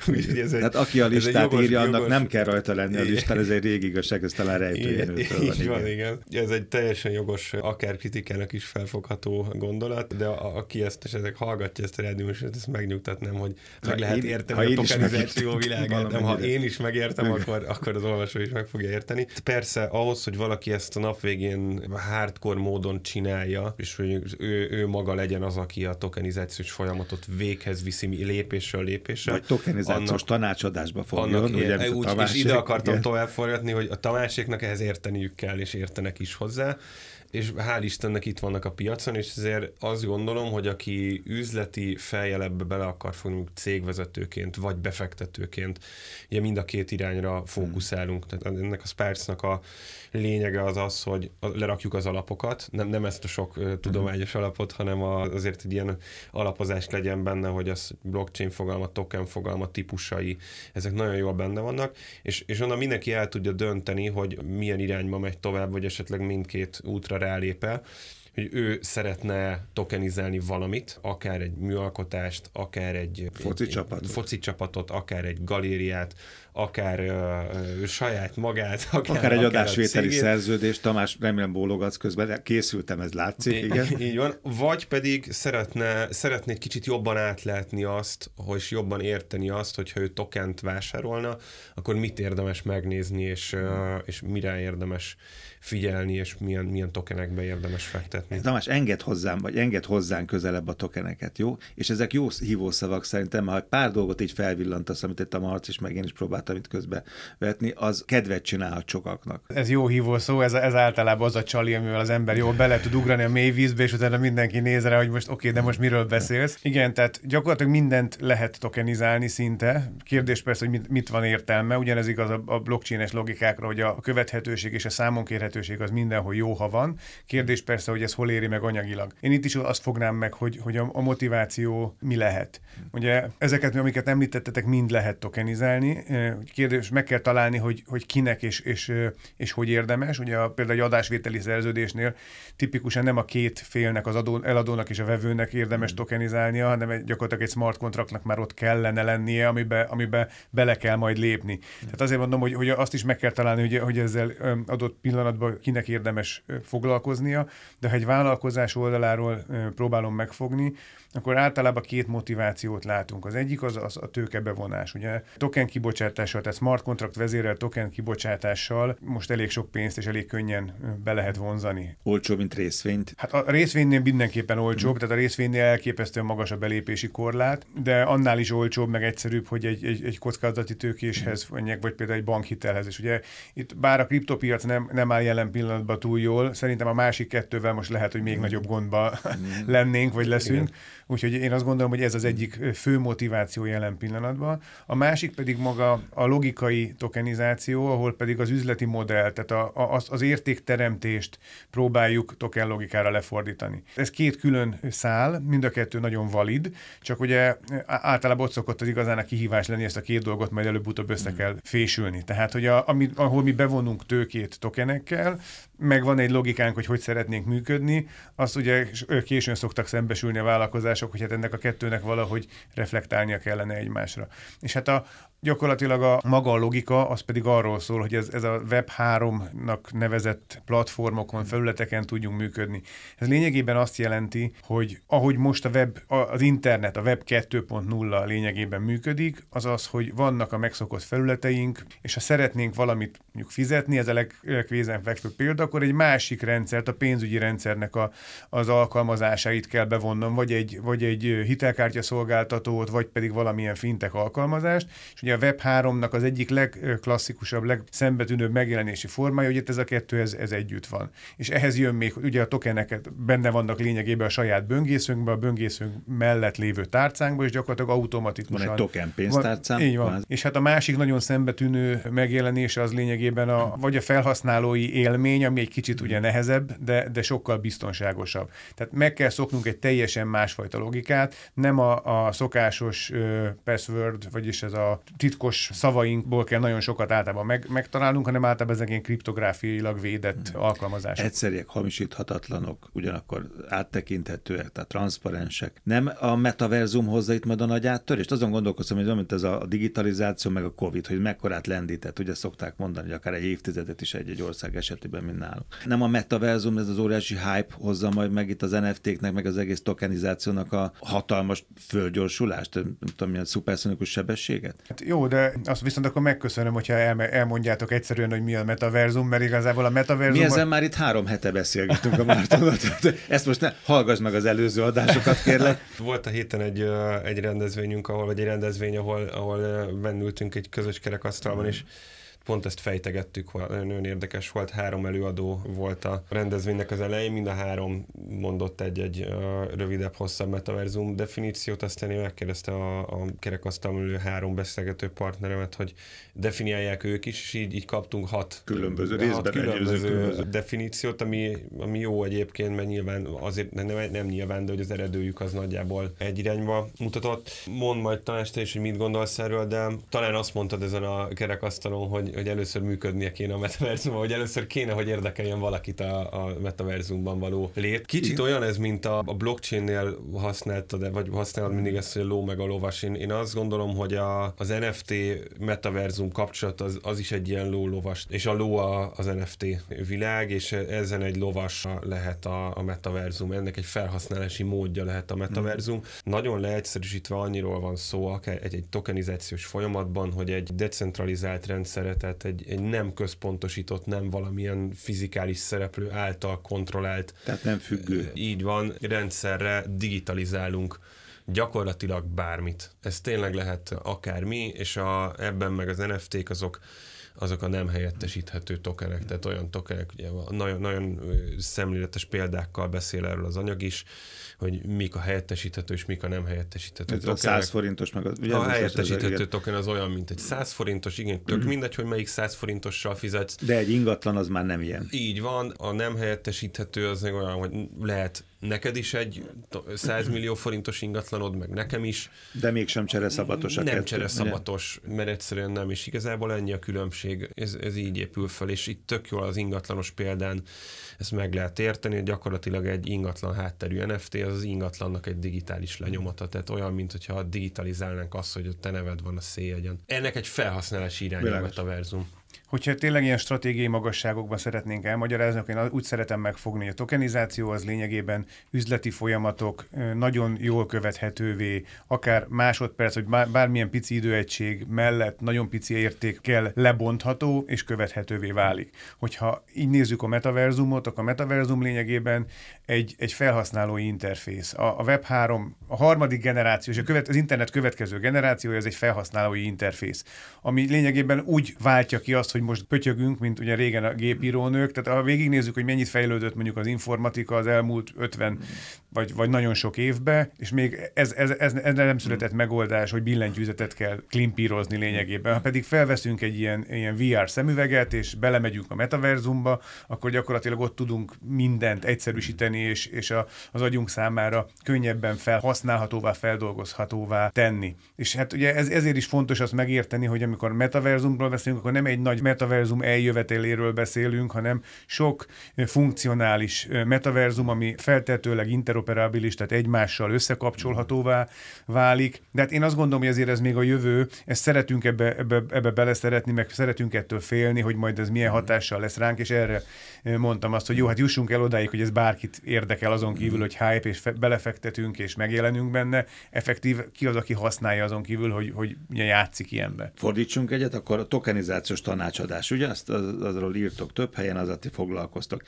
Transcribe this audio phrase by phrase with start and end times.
[0.07, 2.07] Úgyhogy ez egy, hát aki a listát jogos, írja, annak jogos...
[2.09, 5.17] nem kell rajta lenni a listán, ez egy régi igazság, ez talán van.
[5.17, 6.23] Így van, igen.
[6.31, 11.83] Ez egy teljesen jogos, akár kritikának is felfogható gondolat, de a, aki ezt esetleg hallgatja
[11.83, 16.07] ezt a rádióműsort, ezt megnyugtatnám, hogy meg ha lehet én, érteni ha a tokenizáció világát,
[16.07, 19.27] de ha én is megértem, akkor, akkor az olvasó is meg fogja érteni.
[19.43, 24.87] Persze ahhoz, hogy valaki ezt a nap végén hardcore módon csinálja, és hogy ő, ő
[24.87, 29.31] maga legyen az, aki a tokenizációs folyamatot véghez viszi lépésről lépésre.
[29.31, 31.43] Vagy tokenizációs annak, tanácsadásba fogjon.
[31.43, 33.03] Annak, ugye, úgy, és ide akartam igen.
[33.03, 36.77] tovább forgatni, hogy a tanácséknak ehhez érteniük kell, és értenek is hozzá
[37.31, 42.63] és hál' Istennek itt vannak a piacon, és ezért azt gondolom, hogy aki üzleti feljelebbe
[42.63, 45.79] bele akar fogni cégvezetőként, vagy befektetőként,
[46.29, 48.25] ugye mind a két irányra fókuszálunk.
[48.25, 49.61] Tehát ennek a Sparksnak a
[50.11, 55.01] lényege az az, hogy lerakjuk az alapokat, nem, nem ezt a sok tudományos alapot, hanem
[55.01, 55.97] azért egy ilyen
[56.31, 60.37] alapozás legyen benne, hogy az blockchain fogalma, token fogalma típusai,
[60.73, 65.19] ezek nagyon jól benne vannak, és, és onnan mindenki el tudja dönteni, hogy milyen irányba
[65.19, 67.83] megy tovább, vagy esetleg mindkét útra rálépel
[68.33, 74.11] hogy ő szeretne tokenizálni valamit, akár egy műalkotást, akár egy foci, egy, csapatot.
[74.11, 76.15] Foci csapatot, akár egy galériát,
[76.51, 83.13] akár uh, saját magát, akár, akár egy adásvételi szerződést, Tamás, remélem bólogatsz közben, készültem, ez
[83.13, 83.87] látszik, I- igen.
[84.07, 89.99] Így van, vagy pedig szeretne, szeretné kicsit jobban átlátni azt, hogy jobban érteni azt, hogyha
[89.99, 91.37] ő tokent vásárolna,
[91.75, 93.55] akkor mit érdemes megnézni, és,
[94.05, 95.17] és mire érdemes
[95.59, 98.41] figyelni, és milyen, milyen tokenekbe érdemes fektetni.
[98.41, 101.57] Tamás, enged hozzám, vagy enged hozzánk közelebb a tokeneket, jó?
[101.75, 105.79] És ezek jó hívószavak szerintem, ha pár dolgot így felvillantasz, amit egy a Marc is,
[105.79, 107.03] meg én is próbáltam itt közbe
[107.37, 109.43] vetni, az kedvet csinálhat sokaknak.
[109.47, 112.95] Ez jó hívószó, ez, ez általában az a csali, amivel az ember jól bele tud
[112.95, 115.79] ugrani a mély vízbe, és utána mindenki néz rá, hogy most oké, okay, de most
[115.79, 116.57] miről beszélsz.
[116.61, 119.91] Igen, tehát gyakorlatilag mindent lehet tokenizálni szinte.
[120.03, 121.77] Kérdés persze, hogy mit, mit van értelme.
[121.77, 126.35] Ugyanez igaz a, a blockchain-es logikákra, hogy a követhetőség és a számon elérhetőség az mindenhol
[126.35, 126.97] jó, ha van.
[127.25, 129.13] Kérdés persze, hogy ez hol éri meg anyagilag.
[129.19, 132.61] Én itt is azt fognám meg, hogy, hogy a, a motiváció mi lehet.
[132.91, 136.03] Ugye ezeket, amiket említettetek, mind lehet tokenizálni.
[136.53, 138.93] Kérdés, meg kell találni, hogy, hogy kinek és, és,
[139.37, 140.19] és hogy érdemes.
[140.19, 142.15] Ugye a, például egy adásvételi szerződésnél
[142.55, 147.03] tipikusan nem a két félnek, az adó, eladónak és a vevőnek érdemes tokenizálnia, hanem egy,
[147.03, 151.59] gyakorlatilag egy smart kontraktnak már ott kellene lennie, amibe, amibe bele kell majd lépni.
[151.83, 154.31] Tehát azért mondom, hogy, hogy azt is meg kell találni, hogy, hogy ezzel
[154.67, 157.47] adott pillanatban kapcsolatban kinek érdemes foglalkoznia,
[157.79, 159.45] de ha egy vállalkozás oldaláról
[159.75, 160.73] próbálom megfogni,
[161.13, 163.25] akkor általában két motivációt látunk.
[163.25, 164.93] Az egyik az, az a tőkebevonás.
[164.93, 170.25] Ugye token kibocsátással, tehát smart contract vezérel token kibocsátással most elég sok pénzt és elég
[170.25, 170.73] könnyen
[171.03, 171.97] be lehet vonzani.
[172.03, 173.13] Olcsó, mint részvényt?
[173.17, 178.39] Hát a részvénynél mindenképpen olcsóbb, tehát a részvénynél elképesztően magas a belépési korlát, de annál
[178.39, 182.87] is olcsóbb, meg egyszerűbb, hogy egy, egy, egy kockázati tőkéshez, vagy például egy bankhitelhez.
[182.87, 183.21] És ugye
[183.53, 187.73] itt bár a kriptopiac nem, nem áll jelen pillanatban túl jól, szerintem a másik kettővel
[187.73, 188.41] most lehet, hogy még mm.
[188.41, 189.43] nagyobb gondba mm.
[189.75, 190.67] lennénk, vagy leszünk.
[190.67, 190.73] Igen
[191.11, 194.61] Úgyhogy én azt gondolom, hogy ez az egyik fő motiváció jelen pillanatban.
[194.85, 199.93] A másik pedig maga a logikai tokenizáció, ahol pedig az üzleti modell, tehát a, a,
[199.93, 201.39] az, az értékteremtést
[201.69, 203.83] próbáljuk token logikára lefordítani.
[203.95, 208.87] Ez két külön szál, mind a kettő nagyon valid, csak ugye általában ott szokott az
[208.87, 212.23] igazán a kihívás lenni, ezt a két dolgot majd előbb-utóbb össze kell fésülni.
[212.23, 215.39] Tehát, hogy a, ami, ahol mi bevonunk tőkét tokenekkel,
[215.79, 218.87] meg van egy logikánk, hogy hogy szeretnénk működni, azt ugye
[219.25, 224.27] későn szoktak szembesülni a vállalkozások, hogy hát ennek a kettőnek valahogy reflektálnia kellene egymásra.
[224.59, 225.05] És hát a,
[225.41, 230.61] Gyakorlatilag a maga a logika az pedig arról szól, hogy ez, ez a Web3-nak nevezett
[230.65, 232.81] platformokon, felületeken tudjunk működni.
[233.17, 238.81] Ez lényegében azt jelenti, hogy ahogy most a web, az internet, a web 2.0 lényegében
[238.81, 244.07] működik, az az, hogy vannak a megszokott felületeink, és ha szeretnénk valamit mondjuk fizetni, ez
[244.07, 248.11] a legkézenfekvőbb példa, akkor egy másik rendszert, a pénzügyi rendszernek a,
[248.49, 254.87] az alkalmazásait kell bevonnom, vagy egy, vagy egy hitelkártya szolgáltatót, vagy pedig valamilyen fintek alkalmazást,
[255.13, 260.19] és ugye a Web3-nak az egyik legklasszikusabb, legszembetűnőbb megjelenési formája, hogy itt ez a kettő,
[260.19, 261.09] ez, ez együtt van.
[261.35, 265.93] És ehhez jön még, ugye a tokeneket benne vannak lényegében a saját böngészőnkben, a böngészőnk
[266.17, 268.65] mellett lévő tárcánkban, és gyakorlatilag automatikusan.
[268.65, 269.79] Van egy token pénztárcám.
[269.79, 270.11] Így van.
[270.11, 270.23] van.
[270.27, 275.59] És hát a másik nagyon szembetűnő megjelenése az lényegében a, vagy a felhasználói élmény, ami
[275.59, 278.49] egy kicsit ugye nehezebb, de, de sokkal biztonságosabb.
[278.75, 283.11] Tehát meg kell szoknunk egy teljesen másfajta logikát, nem a, a szokásos
[283.63, 288.89] password, vagyis ez a titkos szavainkból kell nagyon sokat általában meg, megtalálnunk, hanem általában ezek
[288.89, 290.61] ilyen kriptográfiailag védett hmm.
[290.61, 291.25] alkalmazások.
[291.25, 295.81] Egyszerűek, hamisíthatatlanok, ugyanakkor áttekinthetőek, tehát transzparensek.
[295.83, 298.31] Nem a metaverzum hozza itt majd a nagy áttörést?
[298.31, 302.77] Azon gondolkozom, hogy mint ez a digitalizáció, meg a Covid, hogy mekkorát lendített, ugye szokták
[302.77, 305.65] mondani, hogy akár egy évtizedet is egy-egy ország esetében, mint nálunk.
[305.85, 309.57] Nem a metaverzum, ez az óriási hype hozza majd meg itt az NFT-knek, meg az
[309.57, 314.81] egész tokenizációnak a hatalmas földgyorsulást, nem tudom, milyen szuperszonikus sebességet?
[314.87, 319.27] Hát jó, de azt viszont akkor megköszönöm, hogyha el, elmondjátok egyszerűen, hogy mi a metaverzum,
[319.27, 320.39] mert igazából a metaverzum...
[320.39, 322.79] Mi ezen már itt három hete beszélgetünk a Mártonat.
[323.27, 325.79] Ezt most ne hallgass meg az előző adásokat, kérlek.
[325.97, 326.89] Volt a héten egy,
[327.23, 331.83] egy rendezvényünk, ahol, vagy egy rendezvény, ahol, ahol bennültünk egy közös kerekasztalban, és
[332.49, 337.53] pont ezt fejtegettük, nagyon érdekes volt, három előadó volt a rendezvénynek az elején, mind a
[337.53, 339.27] három mondott egy-egy
[339.75, 345.93] rövidebb, hosszabb metaverzum definíciót, aztán én megkérdezte a, a kerekasztalon ülő három beszélgető partneremet, hogy
[346.33, 351.57] definiálják ők is, és így, így kaptunk hat különböző, részben hat különböző, különböző definíciót, ami,
[351.77, 356.13] ami jó egyébként, mert nyilván azért nem, nem nyilván, de hogy az eredőjük az nagyjából
[356.17, 357.51] egy irányba mutatott.
[357.65, 361.27] Mond majd Tamás te is, hogy mit gondolsz erről, de talán azt mondtad ezen a
[361.27, 366.43] kerekasztalon, hogy, hogy először működnie kéne a metaverzumban, hogy először kéne, hogy érdekeljen valakit a,
[366.43, 368.05] a metaverzumban való lét.
[368.05, 368.45] Kicsit Igen.
[368.45, 372.59] olyan ez, mint a, a blockchain-nél használtad, vagy használod mindig ezt, hogy a ló meg
[372.59, 373.03] a lovas.
[373.03, 375.13] Én, én azt gondolom, hogy a, az NFT
[375.59, 379.65] metaverzum kapcsolat az, az is egy ilyen ló lovas, és a ló a, az NFT
[380.07, 385.35] világ, és ezen egy lovas lehet a, a metaverzum, ennek egy felhasználási módja lehet a
[385.35, 385.97] metaverzum.
[385.97, 386.01] Mm.
[386.23, 392.59] Nagyon leegyszerűsítve annyiról van szó, akár egy, egy tokenizációs folyamatban, hogy egy decentralizált rendszeret, tehát
[392.59, 397.33] egy, egy nem központosított, nem valamilyen fizikális szereplő által kontrollált.
[397.43, 398.31] Tehát nem függő.
[398.33, 400.99] Így van, rendszerre digitalizálunk
[401.45, 402.91] gyakorlatilag bármit.
[403.01, 406.79] Ez tényleg lehet akármi, és a, ebben meg az NFT-k azok
[407.35, 411.19] azok a nem helyettesíthető tokenek, tehát olyan tokenek, ugye nagyon, nagyon
[411.57, 414.03] szemléletes példákkal beszél erről az anyag is,
[414.57, 417.57] hogy mik a helyettesíthető és mik a nem helyettesíthető Ez tokenek.
[417.57, 421.17] A 100 forintos meg az, ugye A helyettesíthető token az olyan, mint egy 100 forintos,
[421.17, 421.67] igen, tök mm.
[421.67, 423.55] mindegy, hogy melyik 100 forintossal fizetsz.
[423.65, 425.07] De egy ingatlan az már nem ilyen.
[425.11, 429.49] Így van, a nem helyettesíthető az olyan, hogy lehet neked is egy
[429.93, 432.29] 100 millió forintos ingatlanod, meg nekem is.
[432.51, 437.77] De mégsem csereszabatos a Nem csereszabatos, mert egyszerűen nem, és igazából ennyi a különbség, ez,
[437.81, 440.63] ez így épül fel, és itt tök jól az ingatlanos példán
[441.17, 445.97] ezt meg lehet érteni, hogy gyakorlatilag egy ingatlan hátterű NFT az az ingatlannak egy digitális
[445.97, 450.01] lenyomata, tehát olyan, mint hogyha digitalizálnánk azt, hogy a te neved van a széjegyen.
[450.05, 452.29] Ennek egy felhasználási irány a metaverzum.
[452.69, 457.69] Hogyha tényleg ilyen stratégiai magasságokban szeretnénk elmagyarázni, akkor én úgy szeretem megfogni, hogy a tokenizáció
[457.69, 465.69] az lényegében üzleti folyamatok nagyon jól követhetővé, akár másodperc, vagy bármilyen pici időegység mellett nagyon
[465.69, 468.95] pici értékkel lebontható és követhetővé válik.
[469.17, 472.45] Hogyha így nézzük a metaverzumot, akkor a metaverzum lényegében
[472.85, 474.73] egy, egy felhasználói interfész.
[474.73, 478.95] A, a Web3, a harmadik generáció, és a követ, az internet következő generációja, ez egy
[478.95, 480.23] felhasználói interfész,
[480.61, 485.19] ami lényegében úgy váltja ki azt, hogy most pötyögünk, mint ugye régen a gépírónők, tehát
[485.19, 488.59] ha végignézzük, hogy mennyit fejlődött mondjuk az informatika az elmúlt 50
[489.13, 493.23] vagy, vagy nagyon sok évbe, és még ez, ez, ez, ez nem született megoldás, hogy
[493.23, 495.53] billentyűzetet kell klimpírozni lényegében.
[495.53, 500.95] Ha pedig felveszünk egy ilyen, ilyen VR szemüveget, és belemegyünk a metaverzumba, akkor gyakorlatilag ott
[500.95, 507.95] tudunk mindent egyszerűsíteni, és, és a, az agyunk számára könnyebben felhasználhatóvá, feldolgozhatóvá tenni.
[508.15, 512.05] És hát ugye ez, ezért is fontos azt megérteni, hogy amikor metaverzumról beszélünk, akkor nem
[512.05, 515.45] egy nagy metaverzum eljöveteléről beszélünk, hanem sok
[515.85, 518.67] funkcionális metaverzum, ami feltetőleg
[518.99, 521.47] interoperabilis, tehát egymással összekapcsolhatóvá
[521.85, 522.41] válik.
[522.51, 525.63] De hát én azt gondolom, hogy ezért ez még a jövő, ezt szeretünk ebbe, ebbe,
[525.69, 529.81] ebbe beleszeretni, meg szeretünk ettől félni, hogy majd ez milyen hatással lesz ránk, és erre
[530.23, 533.77] mondtam azt, hogy jó, hát jussunk el odáig, hogy ez bárkit érdekel azon kívül, hogy
[533.77, 536.25] hype, és fe, belefektetünk, és megjelenünk benne.
[536.51, 540.11] Effektív ki az, aki használja azon kívül, hogy, hogy játszik ilyenbe.
[540.15, 542.87] Fordítsunk egyet, akkor a tokenizációs tanácsadás, ugye?
[542.87, 545.63] Azt az, azról írtok több helyen, az, ti foglalkoztok.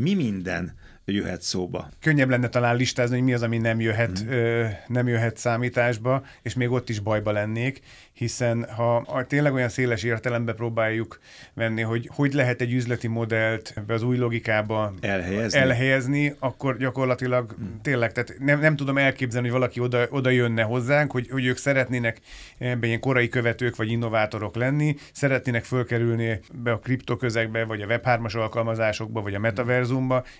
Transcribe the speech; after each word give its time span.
Mi 0.00 0.14
minden 0.14 0.74
jöhet 1.12 1.42
szóba. 1.42 1.88
Könnyebb 2.00 2.28
lenne 2.28 2.48
talán 2.48 2.76
listázni, 2.76 3.16
hogy 3.16 3.24
mi 3.24 3.32
az, 3.32 3.42
ami 3.42 3.58
nem 3.58 3.80
jöhet, 3.80 4.24
mm. 4.24 4.28
ö, 4.28 4.66
nem 4.86 5.08
jöhet 5.08 5.36
számításba, 5.36 6.24
és 6.42 6.54
még 6.54 6.70
ott 6.70 6.88
is 6.88 6.98
bajba 6.98 7.32
lennék, 7.32 7.80
hiszen 8.12 8.66
ha 8.74 9.24
tényleg 9.28 9.52
olyan 9.52 9.68
széles 9.68 10.02
értelembe 10.02 10.52
próbáljuk 10.52 11.18
venni, 11.54 11.82
hogy 11.82 12.10
hogy 12.14 12.32
lehet 12.32 12.60
egy 12.60 12.72
üzleti 12.72 13.06
modellt 13.06 13.72
ebbe 13.76 13.94
az 13.94 14.02
új 14.02 14.16
logikába 14.16 14.94
elhelyezni, 15.00 15.58
elhelyezni 15.58 16.34
akkor 16.38 16.76
gyakorlatilag 16.76 17.54
mm. 17.62 17.66
tényleg, 17.82 18.12
tehát 18.12 18.34
nem, 18.38 18.60
nem 18.60 18.76
tudom 18.76 18.98
elképzelni, 18.98 19.48
hogy 19.48 19.58
valaki 19.58 19.80
oda, 19.80 20.06
oda 20.10 20.30
jönne 20.30 20.62
hozzánk, 20.62 21.12
hogy, 21.12 21.28
hogy 21.30 21.44
ők 21.44 21.56
szeretnének 21.56 22.20
ebben 22.58 22.88
ilyen 22.88 23.00
korai 23.00 23.28
követők 23.28 23.76
vagy 23.76 23.90
innovátorok 23.90 24.56
lenni, 24.56 24.96
szeretnének 25.12 25.64
fölkerülni 25.64 26.40
be 26.52 26.72
a 26.72 26.78
kriptoközegbe, 26.78 27.64
vagy 27.64 27.80
a 27.80 27.86
Web3-as 27.86 28.36
alkalmazásokba, 28.36 29.20
vagy 29.20 29.34
a 29.34 29.38
metaverzumba, 29.38 29.89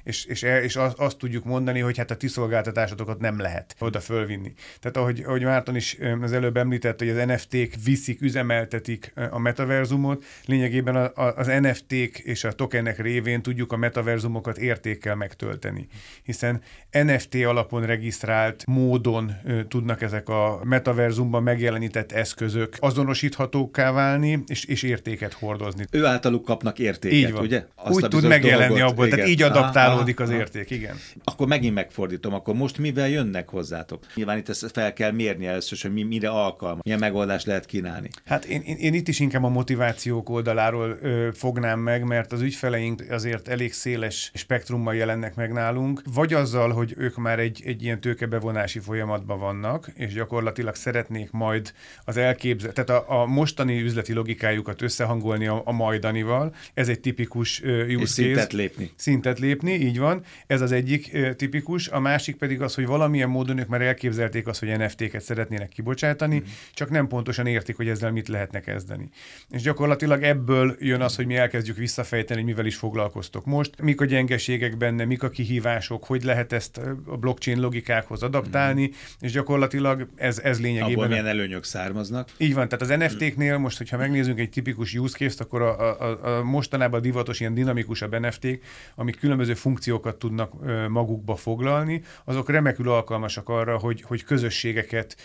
és, 0.03 0.25
és 0.25 0.43
el, 0.43 0.63
és 0.63 0.77
azt, 0.77 0.99
azt 0.99 1.19
tudjuk 1.19 1.45
mondani, 1.45 1.81
hogy 1.81 1.97
hát 1.97 2.11
a 2.11 2.17
ti 2.17 2.29
szolgáltatásotokat 2.29 3.21
nem 3.21 3.39
lehet 3.39 3.75
oda 3.79 4.01
fölvinni. 4.01 4.53
Tehát 4.81 4.97
ahogy, 4.97 5.23
ahogy 5.27 5.43
Márton 5.43 5.77
is 5.77 5.99
az 6.21 6.33
előbb 6.33 6.57
említette, 6.57 7.05
hogy 7.05 7.19
az 7.19 7.27
NFT-k 7.27 7.75
viszik, 7.85 8.21
üzemeltetik 8.21 9.13
a 9.31 9.39
metaverzumot, 9.39 10.25
lényegében 10.45 11.11
az 11.15 11.47
NFT-k 11.47 12.19
és 12.19 12.45
a 12.45 12.53
tokenek 12.53 12.99
révén 12.99 13.43
tudjuk 13.43 13.73
a 13.73 13.77
metaverzumokat 13.77 14.59
értékkel 14.59 15.15
megtölteni. 15.15 15.87
Hiszen 16.23 16.61
NFT 16.91 17.35
alapon 17.35 17.87
regisztrált 17.87 18.67
módon 18.67 19.33
tudnak 19.69 20.03
ezek 20.03 20.29
a 20.29 20.61
metaverzumban 20.65 21.43
megjelenített 21.43 22.13
eszközök 22.13 22.77
azonosíthatóká 22.79 23.93
válni, 23.93 24.43
és, 24.47 24.65
és 24.65 24.83
értéket 24.83 25.33
hordozni. 25.33 25.85
Ő 25.91 26.05
általuk 26.05 26.45
kapnak 26.45 26.79
értéket, 26.79 27.19
így 27.19 27.33
van. 27.33 27.43
ugye? 27.43 27.65
Azt 27.75 27.95
Úgy 27.95 28.09
tud 28.09 28.27
megjelenni 28.27 28.69
dolgot, 28.69 28.91
abból, 28.91 29.07
igen. 29.07 29.19
tehát 29.19 29.33
így 29.33 29.40
adaptálódik 29.43 30.21
az 30.21 30.31
érték, 30.31 30.71
igen. 30.71 30.97
Akkor 31.25 31.47
megint 31.47 31.75
megfordítom, 31.75 32.35
akkor 32.35 32.55
most 32.55 32.79
mivel 32.79 33.09
jönnek 33.09 33.49
hozzátok? 33.49 34.07
Nyilván 34.15 34.39
itt 34.39 34.49
ezt 34.49 34.71
fel 34.73 34.93
kell 34.93 35.11
mérni 35.11 35.47
először, 35.47 35.79
hogy 35.83 35.93
mi, 35.93 36.03
mire 36.03 36.29
alkalmas, 36.29 36.83
milyen 36.83 36.99
megoldást 36.99 37.47
lehet 37.47 37.67
kínálni. 37.67 38.09
Hát 38.25 38.45
én, 38.45 38.61
én, 38.61 38.77
én 38.77 38.95
itt 38.95 39.09
is 39.09 39.21
inkább 39.21 39.45
a 39.45 39.49
motivációk 39.49 40.29
oldaláról 40.29 40.99
ö, 41.03 41.29
fognám 41.33 41.79
meg, 41.81 42.05
mert 42.05 42.33
az 42.33 42.41
ügyfeleink 42.41 43.05
azért 43.11 43.49
elég 43.49 43.73
széles 43.73 44.31
spektrummal 44.35 44.95
jelennek 44.95 45.35
meg 45.35 45.53
nálunk, 45.53 46.03
vagy 46.15 46.35
azzal, 46.35 46.71
hogy 46.71 46.95
ők 46.97 47.17
már 47.17 47.39
egy, 47.39 47.63
egy 47.65 47.83
ilyen 47.83 48.01
tőkebevonási 48.01 48.79
folyamatban 48.79 49.39
vannak, 49.39 49.91
és 49.95 50.13
gyakorlatilag 50.13 50.75
szeretnék 50.75 51.31
majd 51.31 51.73
az 52.05 52.17
elképzel, 52.17 52.73
tehát 52.73 52.91
a, 52.91 53.21
a 53.21 53.27
mostani 53.27 53.81
üzleti 53.81 54.13
logikájukat 54.13 54.83
összehangolni 54.83 55.47
a, 55.47 55.63
a 55.65 55.73
majdanival. 55.73 56.55
Ez 56.75 56.89
egy 56.89 57.01
tipikus 57.01 57.61
uh, 57.61 57.69
use 57.89 58.03
és 58.03 58.09
szintet 58.09 58.53
lépni. 58.53 58.91
Szintet 59.21 59.39
lépni, 59.39 59.73
így 59.73 59.99
van. 59.99 60.23
Ez 60.47 60.61
az 60.61 60.73
egyik 60.73 61.17
tipikus. 61.37 61.89
A 61.89 62.01
másik 62.01 62.37
pedig 62.37 62.63
az, 62.63 62.75
hogy 62.75 62.87
valamilyen 62.87 63.29
módon 63.29 63.59
ők 63.59 63.69
már 63.69 63.81
elképzelték 63.81 64.47
azt, 64.47 64.61
hogy 64.61 64.79
NFT-ket 64.79 65.23
szeretnének 65.23 65.69
kibocsátani, 65.69 66.37
mm. 66.37 66.49
csak 66.75 66.91
nem 66.91 67.07
pontosan 67.09 67.47
értik, 67.47 67.77
hogy 67.77 67.89
ezzel 67.89 68.11
mit 68.11 68.29
lehetne 68.29 68.61
kezdeni. 68.61 69.09
És 69.51 69.63
gyakorlatilag 69.63 70.23
ebből 70.23 70.77
jön 70.79 71.01
az, 71.01 71.17
hogy 71.17 71.27
mi 71.27 71.37
elkezdjük 71.37 71.77
visszafejteni, 71.77 72.41
hogy 72.41 72.49
mivel 72.49 72.67
is 72.67 72.77
foglalkoztok 72.77 73.45
most, 73.45 73.81
mik 73.83 74.01
a 74.01 74.05
gyengeségek 74.05 74.77
benne, 74.77 75.05
mik 75.05 75.23
a 75.23 75.29
kihívások, 75.29 76.05
hogy 76.05 76.23
lehet 76.23 76.53
ezt 76.53 76.81
a 77.07 77.17
blockchain 77.17 77.61
logikákhoz 77.61 78.23
adaptálni, 78.23 78.87
mm. 78.87 78.93
és 79.21 79.33
gyakorlatilag 79.33 80.09
ez, 80.17 80.39
ez 80.39 80.61
lényegében... 80.61 80.93
Abból 80.93 81.09
milyen 81.09 81.27
előnyök 81.27 81.65
származnak. 81.65 82.29
Így 82.37 82.55
van, 82.55 82.69
tehát 82.69 83.01
az 83.01 83.09
NFT-knél 83.09 83.59
most, 83.59 83.79
hogyha 83.79 83.97
megnézzünk 83.97 84.39
egy 84.39 84.51
tipikus 84.51 84.95
use 84.95 85.17
case-t, 85.17 85.41
akkor 85.41 85.63
a, 85.63 86.01
a, 86.01 86.39
a 86.39 86.43
mostanában 86.43 87.01
divatos 87.01 87.41
ilyen 87.41 87.55
dinamikusabb 87.55 88.19
NFT-k, 88.21 88.63
amik 89.11 89.23
különböző 89.23 89.55
funkciókat 89.55 90.17
tudnak 90.17 90.53
magukba 90.89 91.37
foglalni, 91.37 92.03
azok 92.25 92.51
remekül 92.51 92.89
alkalmasak 92.89 93.49
arra, 93.49 93.79
hogy, 93.79 94.03
hogy 94.03 94.25
közösségeket 94.25 95.17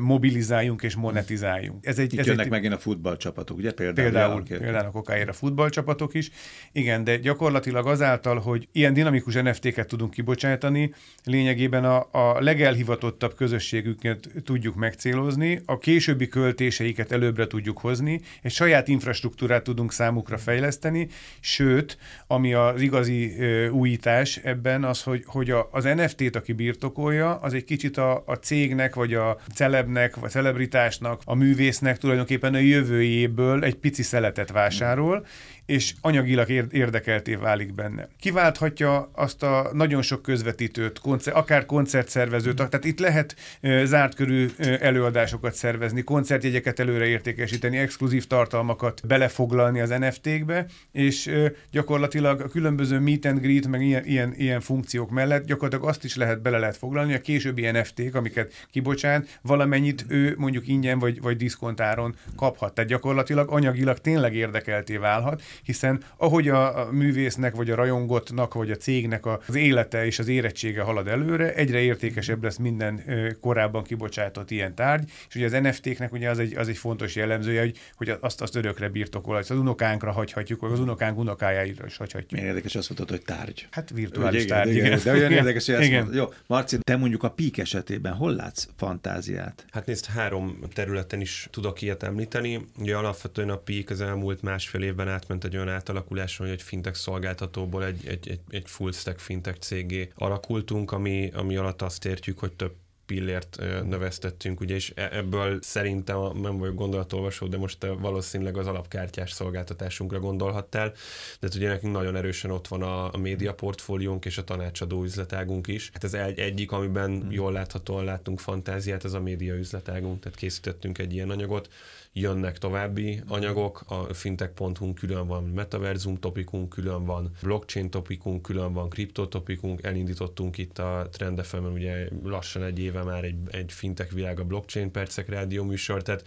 mobilizáljunk 0.00 0.82
és 0.82 0.94
monetizáljunk. 0.94 1.86
Ez 1.86 1.98
egy, 1.98 2.12
Itt 2.12 2.18
ez 2.18 2.26
jönnek 2.26 2.44
egy, 2.44 2.50
megint 2.50 2.72
a 2.72 2.78
futballcsapatok, 2.78 3.56
ugye? 3.56 3.72
Például, 3.72 4.10
például, 4.10 4.42
például 4.42 4.86
a 4.86 4.90
kokáért 4.90 5.28
a 5.28 5.32
futballcsapatok 5.32 6.14
is. 6.14 6.30
Igen, 6.72 7.04
de 7.04 7.16
gyakorlatilag 7.16 7.86
azáltal, 7.86 8.38
hogy 8.38 8.68
ilyen 8.72 8.92
dinamikus 8.92 9.34
NFT-ket 9.34 9.88
tudunk 9.88 10.10
kibocsátani, 10.10 10.94
lényegében 11.24 11.84
a, 11.84 12.08
a 12.10 12.40
legelhivatottabb 12.40 13.34
közösségüket 13.34 14.28
tudjuk 14.44 14.74
megcélozni, 14.74 15.60
a 15.66 15.78
későbbi 15.78 16.28
költéseiket 16.28 17.12
előbbre 17.12 17.46
tudjuk 17.46 17.78
hozni, 17.78 18.20
és 18.42 18.54
saját 18.54 18.88
infrastruktúrát 18.88 19.62
tudunk 19.62 19.92
számukra 19.92 20.38
fejleszteni, 20.38 21.08
sőt, 21.40 21.98
ami 22.26 22.54
az 22.54 22.80
igazi 22.80 23.33
újítás 23.70 24.36
ebben 24.36 24.84
az, 24.84 25.02
hogy, 25.02 25.22
hogy 25.26 25.50
a, 25.50 25.68
az 25.72 25.84
NFT-t, 25.84 26.36
aki 26.36 26.52
birtokolja, 26.52 27.34
az 27.34 27.54
egy 27.54 27.64
kicsit 27.64 27.96
a, 27.96 28.22
a 28.26 28.34
cégnek, 28.34 28.94
vagy 28.94 29.14
a 29.14 29.38
celebnek, 29.54 30.14
vagy 30.14 30.24
a 30.24 30.32
celebritásnak, 30.32 31.20
a 31.24 31.34
művésznek 31.34 31.98
tulajdonképpen 31.98 32.54
a 32.54 32.58
jövőjéből 32.58 33.64
egy 33.64 33.74
pici 33.74 34.02
szeletet 34.02 34.50
vásárol, 34.50 35.26
és 35.66 35.94
anyagilag 36.00 36.50
érdekelté 36.70 37.34
válik 37.34 37.74
benne. 37.74 38.08
Kiválthatja 38.20 39.08
azt 39.12 39.42
a 39.42 39.70
nagyon 39.72 40.02
sok 40.02 40.22
közvetítőt, 40.22 40.98
koncer, 40.98 41.36
akár 41.36 41.66
koncertszervezőt, 41.66 42.56
tehát 42.56 42.84
itt 42.84 42.98
lehet 42.98 43.36
zárt 43.84 44.14
körű 44.14 44.48
előadásokat 44.80 45.54
szervezni, 45.54 46.02
koncertjegyeket 46.02 46.80
előre 46.80 47.06
értékesíteni, 47.06 47.78
exkluzív 47.78 48.26
tartalmakat 48.26 49.06
belefoglalni 49.06 49.80
az 49.80 49.88
NFT-kbe, 49.88 50.66
és 50.92 51.30
gyakorlatilag 51.70 52.40
a 52.40 52.48
különböző 52.48 52.98
meet 52.98 53.24
and 53.24 53.40
greet, 53.40 53.66
meg 53.66 53.82
ilyen, 53.82 54.04
ilyen, 54.04 54.34
ilyen 54.36 54.60
funkciók 54.60 55.10
mellett 55.10 55.46
gyakorlatilag 55.46 55.88
azt 55.88 56.04
is 56.04 56.16
lehet 56.16 56.42
bele 56.42 56.58
lehet 56.58 56.76
foglalni, 56.76 57.14
a 57.14 57.20
későbbi 57.20 57.70
NFT-k, 57.70 58.14
amiket 58.14 58.52
kibocsát, 58.70 59.38
valamennyit 59.42 60.04
ő 60.08 60.34
mondjuk 60.38 60.68
ingyen 60.68 60.98
vagy, 60.98 61.20
vagy 61.20 61.36
diszkontáron 61.36 62.14
kaphat. 62.36 62.74
Tehát 62.74 62.90
gyakorlatilag 62.90 63.50
anyagilag 63.50 63.98
tényleg 63.98 64.34
érdekelté 64.34 64.96
válhat, 64.96 65.42
hiszen 65.62 66.02
ahogy 66.16 66.48
a, 66.48 66.78
a 66.78 66.92
művésznek, 66.92 67.54
vagy 67.54 67.70
a 67.70 67.74
rajongottnak, 67.74 68.54
vagy 68.54 68.70
a 68.70 68.76
cégnek 68.76 69.26
az 69.26 69.54
élete 69.54 70.06
és 70.06 70.18
az 70.18 70.28
érettsége 70.28 70.82
halad 70.82 71.08
előre, 71.08 71.54
egyre 71.54 71.78
értékesebb 71.78 72.42
lesz 72.42 72.56
minden 72.56 73.02
korábban 73.40 73.82
kibocsátott 73.82 74.50
ilyen 74.50 74.74
tárgy, 74.74 75.10
és 75.28 75.34
ugye 75.34 75.44
az 75.44 75.52
NFT-knek 75.52 76.12
ugye 76.12 76.30
az 76.30 76.38
egy, 76.38 76.56
az 76.56 76.68
egy 76.68 76.76
fontos 76.76 77.16
jellemzője, 77.16 77.60
hogy, 77.60 77.78
hogy 77.94 78.16
azt, 78.20 78.40
azt 78.40 78.56
örökre 78.56 78.88
birtokol, 78.88 79.36
az 79.36 79.50
unokánkra 79.50 80.12
hagyhatjuk, 80.12 80.60
vagy 80.60 80.72
az 80.72 80.80
unokánk 80.80 81.18
unokájára 81.18 81.86
is 81.86 81.96
hagyhatjuk. 81.96 82.30
Milyen 82.30 82.46
érdekes 82.46 82.74
azt 82.74 82.88
mondtad, 82.88 83.10
hogy 83.10 83.24
tárgy. 83.24 83.66
Hát 83.70 83.90
virtuális 83.90 84.44
igen, 84.44 84.56
tárgy. 84.56 84.70
Igen, 84.70 84.86
igen. 84.86 85.00
De 85.04 85.12
olyan 85.12 85.32
érdekes, 85.32 85.66
hogy 85.66 85.74
ezt 85.74 85.84
igen. 85.84 86.02
Mondod. 86.02 86.16
Jó, 86.16 86.32
Marci, 86.46 86.78
te 86.78 86.96
mondjuk 86.96 87.22
a 87.22 87.30
pík 87.30 87.58
esetében 87.58 88.12
hol 88.12 88.34
látsz 88.34 88.68
fantáziát? 88.76 89.64
Hát 89.70 89.86
nézd, 89.86 90.06
három 90.06 90.58
területen 90.72 91.20
is 91.20 91.48
tudok 91.50 91.82
ilyet 91.82 92.02
említeni. 92.02 92.66
Ugye 92.78 92.96
alapvetően 92.96 93.50
a 93.50 93.56
pík 93.56 93.90
az 93.90 94.00
elmúlt 94.00 94.42
másfél 94.42 94.82
évben 94.82 95.08
átment 95.08 95.43
egy 95.44 95.56
olyan 95.56 95.68
átalakuláson, 95.68 96.46
hogy 96.46 96.54
egy 96.54 96.62
fintech 96.62 96.96
szolgáltatóból 96.96 97.84
egy, 97.84 98.06
egy, 98.06 98.28
egy, 98.28 98.40
egy 98.48 98.64
full 98.66 98.92
stack 98.92 99.18
fintech 99.18 99.58
cégé 99.58 100.10
alakultunk, 100.14 100.92
ami, 100.92 101.30
ami 101.34 101.56
alatt 101.56 101.82
azt 101.82 102.04
értjük, 102.04 102.38
hogy 102.38 102.52
több 102.52 102.74
pillért 103.06 103.58
növesztettünk, 103.84 104.60
ugye, 104.60 104.74
és 104.74 104.92
e, 104.94 105.08
ebből 105.12 105.58
szerintem, 105.62 106.18
nem 106.34 106.58
vagyok 106.58 106.74
gondolatolvasó, 106.74 107.46
de 107.46 107.56
most 107.56 107.86
valószínűleg 107.98 108.56
az 108.56 108.66
alapkártyás 108.66 109.32
szolgáltatásunkra 109.32 110.18
gondolhattál, 110.18 110.88
de 111.40 111.46
hát 111.46 111.54
ugye 111.54 111.68
nekünk 111.68 111.92
nagyon 111.92 112.16
erősen 112.16 112.50
ott 112.50 112.68
van 112.68 112.82
a, 112.82 113.12
a 113.12 113.16
média 113.16 113.54
portfóliónk 113.54 114.24
és 114.24 114.38
a 114.38 114.44
tanácsadó 114.44 115.02
üzletágunk 115.02 115.66
is. 115.66 115.90
Hát 115.92 116.04
ez 116.04 116.14
egy, 116.14 116.38
egyik, 116.38 116.72
amiben 116.72 117.20
hmm. 117.20 117.30
jól 117.30 117.52
láthatóan 117.52 118.04
láttunk 118.04 118.40
fantáziát, 118.40 119.04
ez 119.04 119.12
a 119.12 119.20
média 119.20 119.54
üzletágunk, 119.54 120.20
tehát 120.20 120.38
készítettünk 120.38 120.98
egy 120.98 121.12
ilyen 121.12 121.30
anyagot, 121.30 121.68
jönnek 122.14 122.58
további 122.58 123.22
anyagok, 123.28 123.84
a 123.86 124.14
fintech.hu 124.14 124.94
külön 124.94 125.26
van 125.26 125.44
metaverzum 125.44 126.18
topikunk, 126.18 126.68
külön 126.68 127.04
van 127.04 127.30
blockchain 127.42 127.90
topikunk, 127.90 128.42
külön 128.42 128.72
van 128.72 128.88
kripto 128.88 129.26
topikunk, 129.26 129.82
elindítottunk 129.82 130.58
itt 130.58 130.78
a 130.78 131.08
Trend 131.12 131.46
ugye 131.72 132.08
lassan 132.22 132.62
egy 132.62 132.78
éve 132.78 133.02
már 133.02 133.24
egy, 133.24 133.36
egy 133.50 133.72
fintech 133.72 134.12
világ 134.12 134.40
a 134.40 134.44
blockchain 134.44 134.90
percek 134.90 135.28
rádió 135.28 135.64
műsor, 135.64 136.02
tehát 136.02 136.24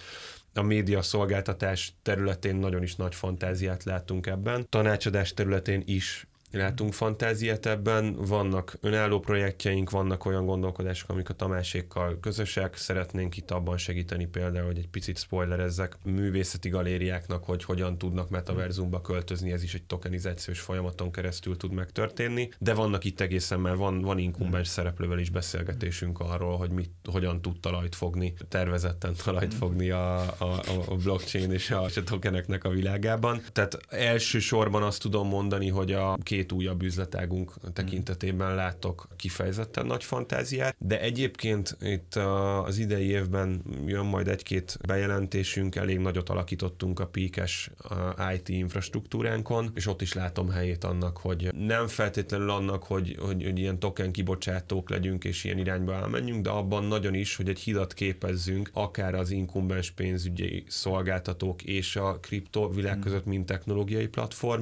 a 0.53 0.61
média 0.61 1.01
szolgáltatás 1.01 1.93
területén 2.01 2.55
nagyon 2.55 2.83
is 2.83 2.95
nagy 2.95 3.15
fantáziát 3.15 3.83
látunk 3.83 4.27
ebben. 4.27 4.65
Tanácsadás 4.69 5.33
területén 5.33 5.83
is 5.85 6.27
látunk 6.51 6.93
fantáziát 6.93 7.65
ebben, 7.65 8.15
vannak 8.15 8.77
önálló 8.81 9.19
projektjeink, 9.19 9.89
vannak 9.89 10.25
olyan 10.25 10.45
gondolkodások, 10.45 11.09
amik 11.09 11.29
a 11.29 11.33
Tamásékkal 11.33 12.19
közösek, 12.19 12.75
szeretnénk 12.75 13.37
itt 13.37 13.51
abban 13.51 13.77
segíteni 13.77 14.25
például, 14.25 14.65
hogy 14.65 14.77
egy 14.77 14.89
picit 14.89 15.17
spoilerezzek 15.17 15.97
művészeti 16.03 16.69
galériáknak, 16.69 17.43
hogy 17.43 17.63
hogyan 17.63 17.97
tudnak 17.97 18.29
metaverzumba 18.29 19.01
költözni, 19.01 19.51
ez 19.51 19.63
is 19.63 19.73
egy 19.73 19.83
tokenizációs 19.83 20.59
folyamaton 20.59 21.11
keresztül 21.11 21.57
tud 21.57 21.71
megtörténni, 21.71 22.49
de 22.59 22.73
vannak 22.73 23.03
itt 23.03 23.19
egészen 23.19 23.59
már 23.59 23.75
van, 23.75 24.01
van 24.01 24.17
inkumbens 24.17 24.67
szereplővel 24.67 25.19
is 25.19 25.29
beszélgetésünk 25.29 26.19
arról, 26.19 26.57
hogy 26.57 26.69
mit, 26.69 26.91
hogyan 27.11 27.41
tud 27.41 27.59
talajt 27.59 27.95
fogni, 27.95 28.33
tervezetten 28.47 29.13
talajt 29.23 29.53
fogni 29.53 29.89
a, 29.89 30.21
a, 30.21 30.61
a 30.87 30.95
blockchain 30.95 31.51
és 31.51 31.71
a, 31.71 31.83
a 31.83 32.03
tokeneknek 32.05 32.63
a 32.63 32.69
világában. 32.69 33.41
Tehát 33.51 33.79
elsősorban 33.89 34.83
azt 34.83 35.01
tudom 35.01 35.27
mondani, 35.27 35.69
hogy 35.69 35.91
a 35.91 36.17
két 36.23 36.36
két 36.37 36.51
újabb 36.51 36.81
üzletágunk 36.81 37.53
tekintetében 37.73 38.55
látok 38.55 39.07
kifejezetten 39.15 39.85
nagy 39.85 40.03
fantáziát, 40.03 40.75
de 40.79 41.01
egyébként 41.01 41.77
itt 41.81 42.15
az 42.65 42.77
idei 42.77 43.07
évben 43.07 43.61
jön 43.85 44.05
majd 44.05 44.27
egy-két 44.27 44.77
bejelentésünk, 44.87 45.75
elég 45.75 45.99
nagyot 45.99 46.29
alakítottunk 46.29 46.99
a 46.99 47.07
píkes 47.07 47.71
IT 48.35 48.49
infrastruktúránkon, 48.49 49.71
és 49.75 49.87
ott 49.87 50.01
is 50.01 50.13
látom 50.13 50.49
helyét 50.49 50.83
annak, 50.83 51.17
hogy 51.17 51.53
nem 51.53 51.87
feltétlenül 51.87 52.49
annak, 52.49 52.83
hogy, 52.83 53.15
hogy, 53.19 53.43
hogy 53.43 53.59
ilyen 53.59 53.79
token 53.79 54.11
kibocsátók 54.11 54.89
legyünk 54.89 55.23
és 55.23 55.43
ilyen 55.43 55.57
irányba 55.57 55.93
elmenjünk, 55.93 56.43
de 56.43 56.49
abban 56.49 56.83
nagyon 56.83 57.13
is, 57.13 57.35
hogy 57.35 57.49
egy 57.49 57.59
hidat 57.59 57.93
képezzünk 57.93 58.69
akár 58.73 59.15
az 59.15 59.31
inkumbens 59.31 59.91
pénzügyi 59.91 60.63
szolgáltatók 60.67 61.63
és 61.63 61.95
a 61.95 62.19
kripto 62.19 62.69
világ 62.69 62.99
között, 62.99 63.25
mint 63.25 63.45
technológiai 63.45 64.07
platform, 64.07 64.61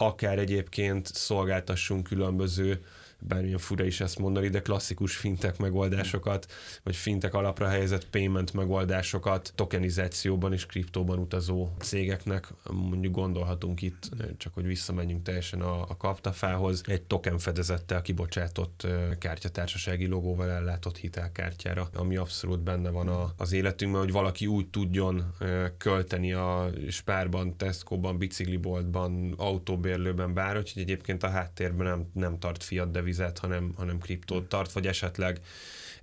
akár 0.00 0.38
egyébként 0.38 1.06
szolgáltassunk 1.06 2.02
különböző 2.02 2.84
bármilyen 3.20 3.58
fura 3.58 3.84
is 3.84 4.00
ezt 4.00 4.18
mondani, 4.18 4.48
de 4.48 4.62
klasszikus 4.62 5.16
fintek 5.16 5.58
megoldásokat, 5.58 6.46
vagy 6.82 6.96
fintek 6.96 7.34
alapra 7.34 7.68
helyezett 7.68 8.08
payment 8.10 8.52
megoldásokat 8.52 9.52
tokenizációban 9.54 10.52
és 10.52 10.66
kriptóban 10.66 11.18
utazó 11.18 11.68
cégeknek, 11.78 12.48
mondjuk 12.70 13.14
gondolhatunk 13.14 13.82
itt, 13.82 14.08
csak 14.36 14.54
hogy 14.54 14.66
visszamenjünk 14.66 15.22
teljesen 15.22 15.60
a, 15.60 15.80
a 15.80 15.96
kaptafához, 15.96 16.82
egy 16.86 17.02
token 17.02 17.38
fedezettel 17.38 18.02
kibocsátott 18.02 18.86
kártyatársasági 19.18 20.06
logóval 20.06 20.50
ellátott 20.50 20.96
hitelkártyára, 20.96 21.88
ami 21.94 22.16
abszolút 22.16 22.60
benne 22.60 22.90
van 22.90 23.08
a, 23.08 23.32
az 23.36 23.52
életünkben, 23.52 24.00
hogy 24.00 24.12
valaki 24.12 24.46
úgy 24.46 24.68
tudjon 24.70 25.34
költeni 25.78 26.32
a 26.32 26.70
spárban, 26.88 27.56
Tesco-ban, 27.56 28.18
bicikliboltban, 28.18 29.34
autóbérlőben, 29.36 30.34
bárhogy, 30.34 30.72
hogy 30.72 30.82
egyébként 30.82 31.22
a 31.22 31.28
háttérben 31.28 31.86
nem, 31.86 32.06
nem 32.12 32.38
tart 32.38 32.62
fiat 32.62 32.90
devizet, 33.08 33.38
hanem, 33.38 33.72
hanem 33.76 33.98
kriptót 33.98 34.48
tart, 34.48 34.72
vagy 34.72 34.86
esetleg 34.86 35.40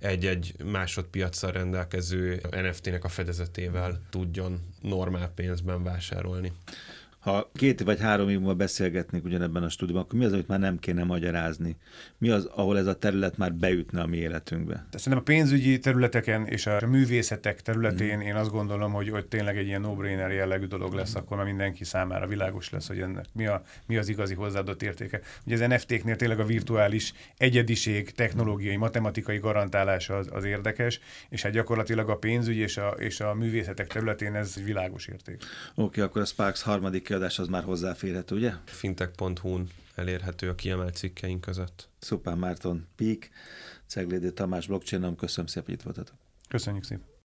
egy-egy 0.00 0.54
másodpiacsal 0.64 1.50
rendelkező 1.50 2.40
NFT-nek 2.50 3.04
a 3.04 3.08
fedezetével 3.08 4.00
tudjon 4.10 4.60
normál 4.80 5.28
pénzben 5.34 5.82
vásárolni 5.82 6.52
ha 7.26 7.50
két 7.54 7.82
vagy 7.82 8.00
három 8.00 8.28
év 8.28 8.38
múlva 8.38 8.54
beszélgetnék 8.54 9.24
ugyanebben 9.24 9.62
a 9.62 9.68
stúdióban, 9.68 10.04
akkor 10.04 10.18
mi 10.18 10.24
az, 10.24 10.32
amit 10.32 10.48
már 10.48 10.58
nem 10.58 10.78
kéne 10.78 11.04
magyarázni? 11.04 11.76
Mi 12.18 12.28
az, 12.28 12.44
ahol 12.44 12.78
ez 12.78 12.86
a 12.86 12.94
terület 12.94 13.36
már 13.36 13.54
beütne 13.54 14.00
a 14.00 14.06
mi 14.06 14.16
életünkbe? 14.16 14.86
Szerintem 14.90 15.18
a 15.18 15.22
pénzügyi 15.22 15.78
területeken 15.78 16.46
és 16.46 16.66
a 16.66 16.86
művészetek 16.86 17.62
területén 17.62 18.16
mm. 18.16 18.20
én 18.20 18.34
azt 18.34 18.50
gondolom, 18.50 18.92
hogy, 18.92 19.08
hogy 19.08 19.26
tényleg 19.26 19.56
egy 19.56 19.66
ilyen 19.66 19.80
no-brainer 19.80 20.30
jellegű 20.30 20.66
dolog 20.66 20.92
lesz, 20.92 21.14
mm. 21.14 21.18
akkor 21.18 21.36
már 21.36 21.46
mindenki 21.46 21.84
számára 21.84 22.26
világos 22.26 22.70
lesz, 22.70 22.86
hogy 22.86 22.98
ennek 22.98 23.24
mi, 23.32 23.46
a, 23.46 23.62
mi 23.86 23.96
az 23.96 24.08
igazi 24.08 24.34
hozzáadott 24.34 24.82
értéke. 24.82 25.20
Ugye 25.46 25.54
az 25.54 25.70
NFT-knél 25.70 26.16
tényleg 26.16 26.40
a 26.40 26.44
virtuális 26.44 27.12
egyediség, 27.36 28.10
technológiai, 28.10 28.76
matematikai 28.76 29.38
garantálása 29.38 30.16
az, 30.16 30.28
az 30.32 30.44
érdekes, 30.44 31.00
és 31.28 31.42
hát 31.42 31.52
gyakorlatilag 31.52 32.08
a 32.08 32.16
pénzügy 32.16 32.56
és 32.56 32.76
a, 32.76 32.88
és 32.88 33.20
a 33.20 33.34
művészetek 33.34 33.86
területén 33.86 34.34
ez 34.34 34.54
világos 34.64 35.06
érték. 35.06 35.36
Oké, 35.74 35.82
okay, 35.82 36.04
akkor 36.04 36.22
a 36.22 36.24
Sparks 36.24 36.62
harmadik 36.62 37.02
kiadás 37.16 37.38
az 37.38 37.48
már 37.48 37.64
hozzáférhető, 37.64 38.34
ugye? 38.34 38.52
fintech.hu-n 38.64 39.68
elérhető 39.94 40.48
a 40.48 40.54
kiemelt 40.54 40.96
cikkeink 40.96 41.40
között. 41.40 41.88
Szupán 41.98 42.38
Márton 42.38 42.86
Pík, 42.96 43.30
Ceglédi 43.86 44.32
Tamás 44.32 44.66
blockchain 44.66 45.16
köszönöm 45.16 45.46
szépen, 45.46 45.64
hogy 45.64 45.74
itt 45.74 45.82
voltatok. 45.82 46.16
Köszönjük 46.48 46.84
szépen. 46.84 47.15